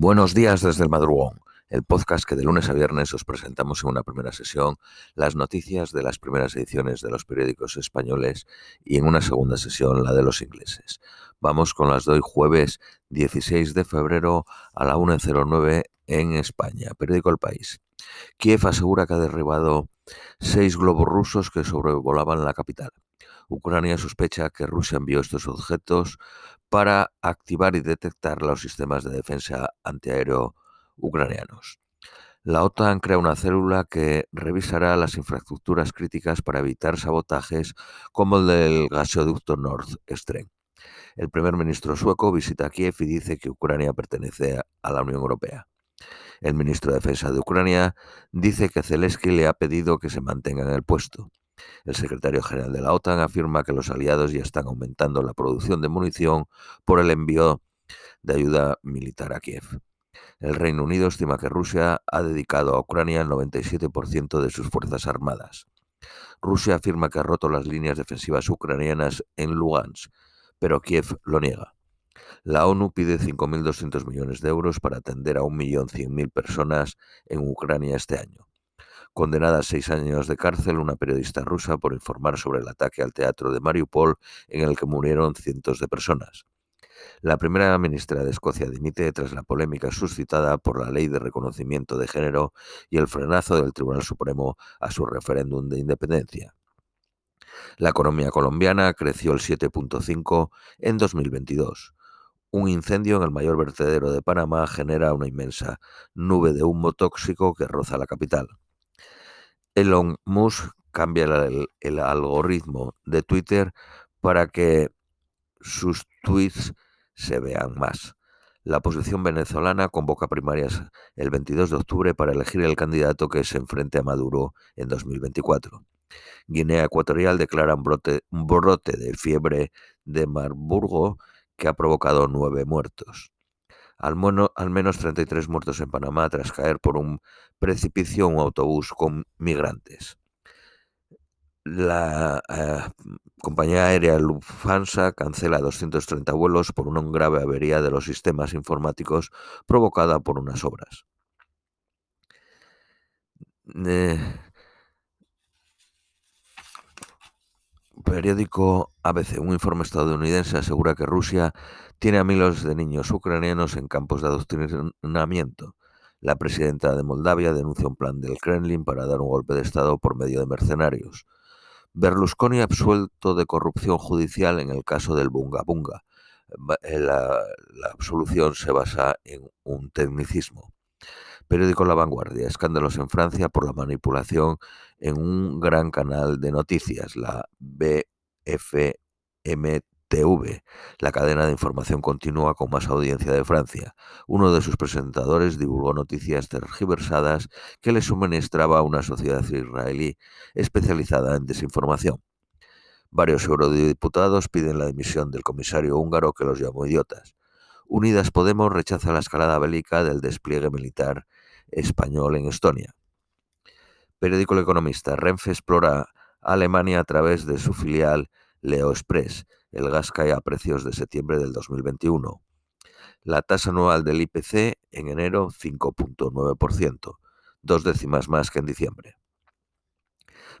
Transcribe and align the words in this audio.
Buenos 0.00 0.32
días 0.32 0.62
desde 0.62 0.82
el 0.82 0.88
madrugón, 0.88 1.42
el 1.68 1.82
podcast 1.82 2.24
que 2.24 2.34
de 2.34 2.42
lunes 2.42 2.70
a 2.70 2.72
viernes 2.72 3.12
os 3.12 3.26
presentamos 3.26 3.84
en 3.84 3.90
una 3.90 4.02
primera 4.02 4.32
sesión 4.32 4.76
las 5.14 5.36
noticias 5.36 5.92
de 5.92 6.02
las 6.02 6.18
primeras 6.18 6.56
ediciones 6.56 7.02
de 7.02 7.10
los 7.10 7.26
periódicos 7.26 7.76
españoles 7.76 8.46
y 8.82 8.96
en 8.96 9.06
una 9.06 9.20
segunda 9.20 9.58
sesión 9.58 10.02
la 10.02 10.14
de 10.14 10.22
los 10.22 10.40
ingleses. 10.40 11.02
Vamos 11.38 11.74
con 11.74 11.90
las 11.90 12.06
de 12.06 12.18
jueves 12.22 12.80
16 13.10 13.74
de 13.74 13.84
febrero 13.84 14.46
a 14.72 14.86
la 14.86 14.96
1.09 14.96 15.82
en 16.06 16.32
España. 16.32 16.92
Periódico 16.96 17.28
El 17.28 17.36
País. 17.36 17.82
Kiev 18.38 18.66
asegura 18.66 19.06
que 19.06 19.12
ha 19.12 19.18
derribado 19.18 19.90
seis 20.38 20.78
globos 20.78 21.04
rusos 21.04 21.50
que 21.50 21.62
sobrevolaban 21.62 22.42
la 22.42 22.54
capital. 22.54 22.88
Ucrania 23.48 23.98
sospecha 23.98 24.50
que 24.50 24.66
Rusia 24.66 24.98
envió 24.98 25.20
estos 25.20 25.48
objetos 25.48 26.18
para 26.68 27.12
activar 27.20 27.74
y 27.76 27.80
detectar 27.80 28.42
los 28.42 28.60
sistemas 28.60 29.04
de 29.04 29.10
defensa 29.10 29.70
antiaéreo 29.82 30.54
ucranianos. 30.96 31.78
La 32.42 32.64
OTAN 32.64 33.00
crea 33.00 33.18
una 33.18 33.36
célula 33.36 33.84
que 33.84 34.24
revisará 34.32 34.96
las 34.96 35.16
infraestructuras 35.16 35.92
críticas 35.92 36.40
para 36.40 36.60
evitar 36.60 36.98
sabotajes 36.98 37.74
como 38.12 38.38
el 38.38 38.46
del 38.46 38.88
gasoducto 38.88 39.56
Nord 39.56 39.86
Stream. 40.08 40.48
El 41.16 41.28
primer 41.28 41.56
ministro 41.56 41.96
sueco 41.96 42.32
visita 42.32 42.70
Kiev 42.70 42.94
y 43.00 43.04
dice 43.04 43.36
que 43.36 43.50
Ucrania 43.50 43.92
pertenece 43.92 44.58
a 44.82 44.90
la 44.90 45.02
Unión 45.02 45.20
Europea. 45.20 45.66
El 46.40 46.54
ministro 46.54 46.92
de 46.92 47.00
Defensa 47.00 47.30
de 47.30 47.40
Ucrania 47.40 47.94
dice 48.32 48.70
que 48.70 48.82
Zelensky 48.82 49.30
le 49.30 49.46
ha 49.46 49.52
pedido 49.52 49.98
que 49.98 50.08
se 50.08 50.22
mantenga 50.22 50.62
en 50.62 50.70
el 50.70 50.82
puesto. 50.82 51.30
El 51.84 51.94
secretario 51.94 52.42
general 52.42 52.72
de 52.72 52.82
la 52.82 52.92
OTAN 52.92 53.20
afirma 53.20 53.64
que 53.64 53.72
los 53.72 53.90
aliados 53.90 54.32
ya 54.32 54.42
están 54.42 54.66
aumentando 54.66 55.22
la 55.22 55.34
producción 55.34 55.80
de 55.80 55.88
munición 55.88 56.46
por 56.84 57.00
el 57.00 57.10
envío 57.10 57.62
de 58.22 58.34
ayuda 58.34 58.78
militar 58.82 59.32
a 59.32 59.40
Kiev. 59.40 59.80
El 60.40 60.54
Reino 60.54 60.84
Unido 60.84 61.08
estima 61.08 61.38
que 61.38 61.48
Rusia 61.48 62.02
ha 62.06 62.22
dedicado 62.22 62.74
a 62.74 62.80
Ucrania 62.80 63.22
el 63.22 63.28
97% 63.28 64.40
de 64.40 64.50
sus 64.50 64.68
fuerzas 64.68 65.06
armadas. 65.06 65.66
Rusia 66.40 66.76
afirma 66.76 67.10
que 67.10 67.18
ha 67.18 67.22
roto 67.22 67.48
las 67.48 67.66
líneas 67.66 67.98
defensivas 67.98 68.48
ucranianas 68.48 69.24
en 69.36 69.52
Lugansk, 69.52 70.10
pero 70.58 70.80
Kiev 70.80 71.18
lo 71.24 71.40
niega. 71.40 71.74
La 72.42 72.66
ONU 72.66 72.92
pide 72.92 73.18
5.200 73.18 74.06
millones 74.06 74.40
de 74.40 74.48
euros 74.48 74.80
para 74.80 74.98
atender 74.98 75.36
a 75.36 75.42
1.100.000 75.42 76.30
personas 76.30 76.96
en 77.26 77.40
Ucrania 77.40 77.96
este 77.96 78.18
año 78.18 78.49
condenada 79.12 79.58
a 79.58 79.62
seis 79.62 79.90
años 79.90 80.26
de 80.26 80.36
cárcel 80.36 80.78
una 80.78 80.96
periodista 80.96 81.42
rusa 81.42 81.78
por 81.78 81.92
informar 81.92 82.38
sobre 82.38 82.60
el 82.60 82.68
ataque 82.68 83.02
al 83.02 83.12
teatro 83.12 83.52
de 83.52 83.60
Mariupol 83.60 84.16
en 84.48 84.68
el 84.68 84.76
que 84.76 84.86
murieron 84.86 85.34
cientos 85.34 85.78
de 85.78 85.88
personas. 85.88 86.46
La 87.22 87.36
primera 87.36 87.76
ministra 87.78 88.24
de 88.24 88.30
Escocia 88.30 88.68
dimite 88.68 89.12
tras 89.12 89.32
la 89.32 89.42
polémica 89.42 89.90
suscitada 89.90 90.58
por 90.58 90.80
la 90.80 90.90
ley 90.90 91.08
de 91.08 91.18
reconocimiento 91.18 91.98
de 91.98 92.08
género 92.08 92.52
y 92.88 92.98
el 92.98 93.08
frenazo 93.08 93.60
del 93.60 93.72
Tribunal 93.72 94.02
Supremo 94.02 94.56
a 94.80 94.90
su 94.90 95.04
referéndum 95.06 95.68
de 95.68 95.78
independencia. 95.78 96.54
La 97.76 97.90
economía 97.90 98.30
colombiana 98.30 98.92
creció 98.94 99.32
el 99.32 99.40
7.5 99.40 100.50
en 100.78 100.98
2022. 100.98 101.94
Un 102.52 102.68
incendio 102.68 103.16
en 103.16 103.22
el 103.22 103.30
mayor 103.30 103.56
vertedero 103.56 104.12
de 104.12 104.22
Panamá 104.22 104.66
genera 104.66 105.14
una 105.14 105.28
inmensa 105.28 105.78
nube 106.14 106.52
de 106.52 106.62
humo 106.62 106.92
tóxico 106.92 107.54
que 107.54 107.66
roza 107.66 107.96
la 107.96 108.06
capital. 108.06 108.48
Elon 109.74 110.16
Musk 110.24 110.72
cambia 110.90 111.24
el, 111.80 111.98
algoritmo 112.00 112.94
de 113.04 113.22
Twitter 113.22 113.72
para 114.20 114.48
que 114.48 114.90
sus 115.60 116.06
tweets 116.22 116.74
se 117.14 117.38
vean 117.38 117.74
más. 117.76 118.14
La 118.64 118.78
oposición 118.78 119.22
venezolana 119.22 119.88
convoca 119.88 120.28
primarias 120.28 120.82
el 121.16 121.30
22 121.30 121.70
de 121.70 121.76
octubre 121.76 122.14
para 122.14 122.32
elegir 122.32 122.62
el 122.62 122.76
candidato 122.76 123.28
que 123.28 123.44
se 123.44 123.58
enfrente 123.58 123.98
a 123.98 124.02
Maduro 124.02 124.54
en 124.76 124.88
2024. 124.88 125.84
Guinea 126.48 126.84
Ecuatorial 126.84 127.38
declara 127.38 127.76
un 127.76 127.82
brote, 127.84 128.20
un 128.30 128.46
brote 128.46 128.96
de 128.96 129.14
fiebre 129.14 129.72
de 130.04 130.26
Marburgo 130.26 131.18
que 131.56 131.68
ha 131.68 131.74
provocado 131.74 132.26
nueve 132.26 132.64
muertos 132.64 133.32
al, 134.00 134.16
al 134.56 134.70
menos 134.70 134.98
33 134.98 135.48
muertos 135.48 135.80
en 135.80 135.90
Panamá 135.90 136.28
tras 136.28 136.52
caer 136.52 136.80
por 136.80 136.96
un 136.96 137.20
precipicio 137.58 138.28
un 138.28 138.38
autobús 138.38 138.92
con 138.96 139.24
migrantes. 139.38 140.18
La 141.64 142.42
eh, 142.48 142.80
compañía 143.42 143.86
aérea 143.86 144.18
Lufthansa 144.18 145.12
cancela 145.12 145.58
230 145.58 146.32
vuelos 146.32 146.72
por 146.72 146.88
una 146.88 147.02
grave 147.02 147.42
avería 147.42 147.82
de 147.82 147.90
los 147.90 148.04
sistemas 148.04 148.54
informáticos 148.54 149.30
provocada 149.66 150.20
por 150.20 150.38
unas 150.38 150.64
obras. 150.64 151.04
Eh, 153.74 154.18
periódico 158.10 158.90
ABC, 159.04 159.38
un 159.38 159.52
informe 159.52 159.84
estadounidense 159.84 160.58
asegura 160.58 160.96
que 160.96 161.06
Rusia 161.06 161.54
tiene 162.00 162.18
a 162.18 162.24
miles 162.24 162.64
de 162.64 162.74
niños 162.74 163.12
ucranianos 163.12 163.76
en 163.76 163.86
campos 163.86 164.20
de 164.20 164.26
adoctrinamiento. 164.26 165.76
La 166.20 166.34
presidenta 166.34 166.96
de 166.96 167.04
Moldavia 167.04 167.52
denuncia 167.52 167.86
un 167.86 167.94
plan 167.94 168.20
del 168.20 168.36
Kremlin 168.38 168.84
para 168.84 169.06
dar 169.06 169.20
un 169.20 169.28
golpe 169.28 169.54
de 169.54 169.62
Estado 169.62 169.96
por 169.98 170.16
medio 170.16 170.40
de 170.40 170.46
mercenarios. 170.46 171.24
Berlusconi 171.92 172.60
absuelto 172.60 173.36
de 173.36 173.46
corrupción 173.46 173.96
judicial 173.98 174.58
en 174.58 174.70
el 174.70 174.82
caso 174.82 175.14
del 175.14 175.28
Bunga 175.28 175.62
Bunga. 175.64 176.02
Eh, 176.82 176.98
la, 176.98 177.38
la 177.74 177.88
absolución 177.92 178.56
se 178.56 178.72
basa 178.72 179.14
en 179.22 179.48
un 179.62 179.90
tecnicismo. 179.90 180.72
Periódico 181.50 181.84
La 181.84 181.94
Vanguardia. 181.94 182.46
Escándalos 182.46 182.96
en 182.96 183.08
Francia 183.08 183.48
por 183.48 183.66
la 183.66 183.72
manipulación 183.72 184.58
en 185.00 185.18
un 185.18 185.58
gran 185.58 185.90
canal 185.90 186.40
de 186.40 186.52
noticias, 186.52 187.16
la 187.16 187.44
BFMTV. 187.58 189.02
La 191.00 191.10
cadena 191.10 191.46
de 191.46 191.50
información 191.50 192.02
continúa 192.02 192.54
con 192.54 192.70
más 192.70 192.86
audiencia 192.86 193.32
de 193.32 193.44
Francia. 193.44 193.96
Uno 194.28 194.52
de 194.52 194.62
sus 194.62 194.76
presentadores 194.76 195.58
divulgó 195.58 195.92
noticias 195.92 196.48
tergiversadas 196.48 197.48
que 197.80 197.90
le 197.90 198.00
suministraba 198.00 198.82
una 198.82 199.02
sociedad 199.02 199.42
israelí 199.42 200.16
especializada 200.54 201.34
en 201.34 201.46
desinformación. 201.46 202.22
Varios 203.10 203.44
eurodiputados 203.46 204.48
piden 204.48 204.78
la 204.78 204.86
dimisión 204.86 205.32
del 205.32 205.42
comisario 205.42 205.98
húngaro 205.98 206.32
que 206.32 206.44
los 206.44 206.60
llamó 206.60 206.86
idiotas. 206.86 207.34
Unidas 207.88 208.30
Podemos 208.30 208.72
rechaza 208.72 209.12
la 209.12 209.18
escalada 209.18 209.58
bélica 209.58 210.04
del 210.04 210.20
despliegue 210.20 210.70
militar 210.70 211.26
español 211.72 212.36
en 212.36 212.46
Estonia. 212.46 212.94
Periódico 214.18 214.54
El 214.54 214.60
Economista. 214.60 215.16
Renfe 215.16 215.50
explora 215.50 216.06
Alemania 216.40 217.00
a 217.00 217.04
través 217.04 217.46
de 217.46 217.58
su 217.58 217.72
filial 217.72 218.30
Leo 218.60 218.90
Express. 218.90 219.46
El 219.72 219.90
gas 219.90 220.10
cae 220.10 220.32
a 220.32 220.40
precios 220.40 220.84
de 220.84 220.92
septiembre 220.92 221.38
del 221.38 221.52
2021. 221.52 222.42
La 223.22 223.42
tasa 223.42 223.70
anual 223.70 224.04
del 224.04 224.20
IPC 224.22 224.78
en 224.92 225.08
enero 225.08 225.48
5.9%, 225.48 227.18
dos 227.62 227.84
décimas 227.84 228.28
más 228.28 228.50
que 228.50 228.58
en 228.58 228.66
diciembre. 228.66 229.19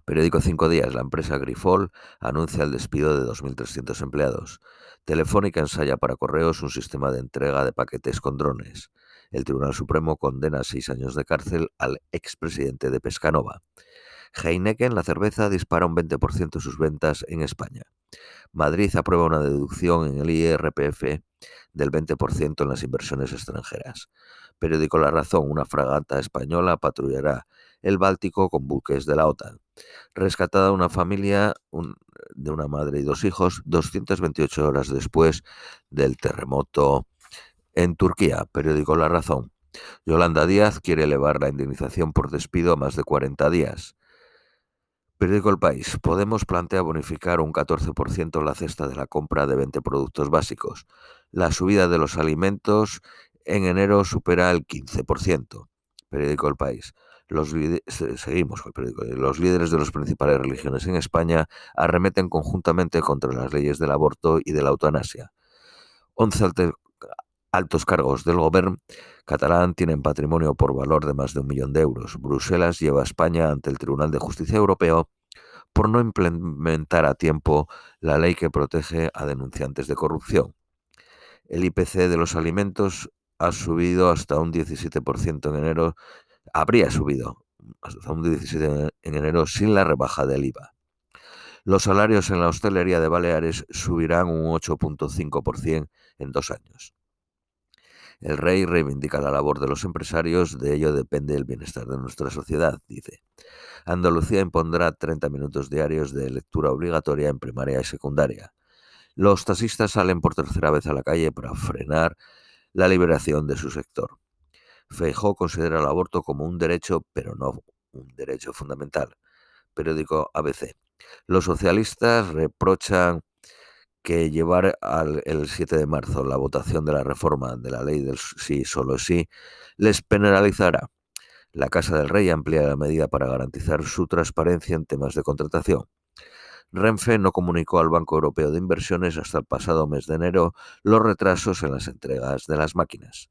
Periódico 0.04 0.40
Cinco 0.40 0.68
Días. 0.68 0.94
La 0.94 1.00
empresa 1.00 1.38
Grifol 1.38 1.90
anuncia 2.20 2.64
el 2.64 2.72
despido 2.72 3.18
de 3.18 3.30
2.300 3.30 4.02
empleados. 4.02 4.60
Telefónica 5.04 5.60
ensaya 5.60 5.96
para 5.96 6.16
correos 6.16 6.62
un 6.62 6.70
sistema 6.70 7.10
de 7.10 7.20
entrega 7.20 7.64
de 7.64 7.72
paquetes 7.72 8.20
con 8.20 8.36
drones. 8.36 8.90
El 9.30 9.44
Tribunal 9.44 9.74
Supremo 9.74 10.16
condena 10.16 10.60
a 10.60 10.64
seis 10.64 10.88
años 10.88 11.14
de 11.14 11.24
cárcel 11.24 11.68
al 11.78 12.00
expresidente 12.12 12.90
de 12.90 13.00
Pescanova. 13.00 13.62
Heineken, 14.42 14.94
la 14.94 15.02
cerveza, 15.02 15.48
dispara 15.48 15.86
un 15.86 15.96
20% 15.96 16.60
sus 16.60 16.78
ventas 16.78 17.24
en 17.28 17.42
España. 17.42 17.82
Madrid 18.52 18.94
aprueba 18.96 19.24
una 19.24 19.40
deducción 19.40 20.08
en 20.08 20.20
el 20.20 20.30
IRPF 20.30 21.20
del 21.72 21.90
20% 21.90 22.62
en 22.62 22.68
las 22.68 22.82
inversiones 22.82 23.32
extranjeras. 23.32 24.08
Periódico 24.58 24.98
La 24.98 25.10
Razón, 25.10 25.50
una 25.50 25.64
fragata 25.64 26.18
española 26.18 26.76
patrullará 26.76 27.46
el 27.82 27.98
Báltico 27.98 28.50
con 28.50 28.66
buques 28.66 29.06
de 29.06 29.16
la 29.16 29.26
OTAN. 29.26 29.60
Rescatada 30.14 30.72
una 30.72 30.88
familia 30.88 31.54
de 32.34 32.50
una 32.50 32.68
madre 32.68 33.00
y 33.00 33.02
dos 33.02 33.24
hijos 33.24 33.62
228 33.64 34.66
horas 34.66 34.88
después 34.88 35.42
del 35.90 36.16
terremoto 36.16 37.06
en 37.74 37.96
Turquía, 37.96 38.44
periódico 38.52 38.96
La 38.96 39.08
Razón. 39.08 39.52
Yolanda 40.04 40.46
Díaz 40.46 40.80
quiere 40.80 41.04
elevar 41.04 41.40
la 41.40 41.48
indemnización 41.48 42.12
por 42.12 42.30
despido 42.30 42.72
a 42.72 42.76
más 42.76 42.96
de 42.96 43.04
40 43.04 43.50
días. 43.50 43.94
Periódico 45.18 45.50
El 45.50 45.58
País. 45.58 45.98
Podemos 46.00 46.46
plantea 46.46 46.80
bonificar 46.80 47.40
un 47.40 47.52
14% 47.52 48.42
la 48.42 48.54
cesta 48.54 48.88
de 48.88 48.96
la 48.96 49.06
compra 49.06 49.46
de 49.46 49.54
20 49.54 49.82
productos 49.82 50.30
básicos. 50.30 50.86
La 51.30 51.52
subida 51.52 51.88
de 51.88 51.98
los 51.98 52.16
alimentos 52.16 53.02
en 53.44 53.64
enero 53.64 54.04
supera 54.04 54.50
el 54.50 54.66
15%. 54.66 55.68
Periódico 56.08 56.48
El 56.48 56.56
País. 56.56 56.94
Los 57.30 57.54
seguimos 58.16 58.62
periódico. 58.74 59.04
Los 59.04 59.38
líderes 59.38 59.70
de 59.70 59.78
las 59.78 59.90
principales 59.90 60.38
religiones 60.38 60.86
en 60.86 60.96
España 60.96 61.48
arremeten 61.76 62.28
conjuntamente 62.28 63.00
contra 63.00 63.32
las 63.32 63.52
leyes 63.52 63.78
del 63.78 63.92
aborto 63.92 64.40
y 64.44 64.52
de 64.52 64.62
la 64.62 64.70
eutanasia. 64.70 65.32
11 66.14 66.72
Altos 67.52 67.84
cargos 67.84 68.24
del 68.24 68.36
gobierno 68.36 68.76
catalán 69.24 69.74
tienen 69.74 70.02
patrimonio 70.02 70.54
por 70.54 70.74
valor 70.74 71.04
de 71.04 71.14
más 71.14 71.34
de 71.34 71.40
un 71.40 71.48
millón 71.48 71.72
de 71.72 71.80
euros. 71.80 72.16
Bruselas 72.20 72.78
lleva 72.78 73.00
a 73.00 73.04
España 73.04 73.50
ante 73.50 73.70
el 73.70 73.78
Tribunal 73.78 74.10
de 74.10 74.18
Justicia 74.18 74.56
Europeo 74.56 75.08
por 75.72 75.88
no 75.88 76.00
implementar 76.00 77.06
a 77.06 77.14
tiempo 77.14 77.68
la 78.00 78.18
ley 78.18 78.34
que 78.34 78.50
protege 78.50 79.10
a 79.14 79.26
denunciantes 79.26 79.86
de 79.88 79.94
corrupción. 79.94 80.54
El 81.48 81.64
IPC 81.64 82.08
de 82.08 82.16
los 82.16 82.36
alimentos 82.36 83.10
ha 83.38 83.52
subido 83.52 84.10
hasta 84.10 84.38
un 84.38 84.52
17% 84.52 85.48
en 85.48 85.56
enero, 85.56 85.96
habría 86.52 86.90
subido 86.90 87.44
hasta 87.82 88.12
un 88.12 88.22
17% 88.22 88.90
en 89.02 89.14
enero 89.14 89.46
sin 89.46 89.74
la 89.74 89.84
rebaja 89.84 90.26
del 90.26 90.44
IVA. 90.44 90.74
Los 91.64 91.84
salarios 91.84 92.30
en 92.30 92.40
la 92.40 92.48
hostelería 92.48 93.00
de 93.00 93.08
Baleares 93.08 93.66
subirán 93.70 94.28
un 94.28 94.46
8.5% 94.46 95.88
en 96.18 96.32
dos 96.32 96.50
años. 96.50 96.94
El 98.20 98.36
rey 98.36 98.66
reivindica 98.66 99.20
la 99.20 99.30
labor 99.30 99.60
de 99.60 99.66
los 99.66 99.84
empresarios, 99.84 100.58
de 100.58 100.74
ello 100.74 100.92
depende 100.92 101.34
el 101.34 101.44
bienestar 101.44 101.86
de 101.86 101.96
nuestra 101.96 102.30
sociedad, 102.30 102.78
dice. 102.86 103.22
Andalucía 103.86 104.40
impondrá 104.40 104.92
30 104.92 105.30
minutos 105.30 105.70
diarios 105.70 106.12
de 106.12 106.28
lectura 106.28 106.70
obligatoria 106.70 107.30
en 107.30 107.38
primaria 107.38 107.80
y 107.80 107.84
secundaria. 107.84 108.52
Los 109.14 109.44
taxistas 109.46 109.92
salen 109.92 110.20
por 110.20 110.34
tercera 110.34 110.70
vez 110.70 110.86
a 110.86 110.92
la 110.92 111.02
calle 111.02 111.32
para 111.32 111.54
frenar 111.54 112.16
la 112.74 112.88
liberación 112.88 113.46
de 113.46 113.56
su 113.56 113.70
sector. 113.70 114.18
Feijó 114.90 115.34
considera 115.34 115.80
el 115.80 115.86
aborto 115.86 116.22
como 116.22 116.44
un 116.44 116.58
derecho, 116.58 117.04
pero 117.12 117.34
no 117.34 117.62
un 117.92 118.08
derecho 118.16 118.52
fundamental. 118.52 119.14
Periódico 119.74 120.30
ABC. 120.34 120.74
Los 121.26 121.44
socialistas 121.44 122.28
reprochan 122.28 123.22
que 124.02 124.30
llevar 124.30 124.78
al, 124.80 125.22
el 125.26 125.48
7 125.48 125.76
de 125.76 125.86
marzo 125.86 126.24
la 126.24 126.36
votación 126.36 126.84
de 126.84 126.92
la 126.92 127.04
reforma 127.04 127.56
de 127.56 127.70
la 127.70 127.84
ley 127.84 128.00
del 128.00 128.18
sí, 128.18 128.64
solo 128.64 128.98
sí, 128.98 129.28
les 129.76 130.02
penalizará. 130.02 130.88
La 131.52 131.68
Casa 131.68 131.98
del 131.98 132.08
Rey 132.08 132.30
amplía 132.30 132.62
la 132.62 132.76
medida 132.76 133.08
para 133.08 133.26
garantizar 133.26 133.84
su 133.84 134.06
transparencia 134.06 134.76
en 134.76 134.86
temas 134.86 135.14
de 135.14 135.22
contratación. 135.22 135.84
Renfe 136.72 137.18
no 137.18 137.32
comunicó 137.32 137.80
al 137.80 137.88
Banco 137.88 138.14
Europeo 138.14 138.52
de 138.52 138.58
Inversiones 138.58 139.18
hasta 139.18 139.38
el 139.38 139.44
pasado 139.44 139.88
mes 139.88 140.06
de 140.06 140.14
enero 140.14 140.54
los 140.84 141.02
retrasos 141.02 141.62
en 141.64 141.72
las 141.72 141.88
entregas 141.88 142.46
de 142.46 142.56
las 142.56 142.76
máquinas. 142.76 143.30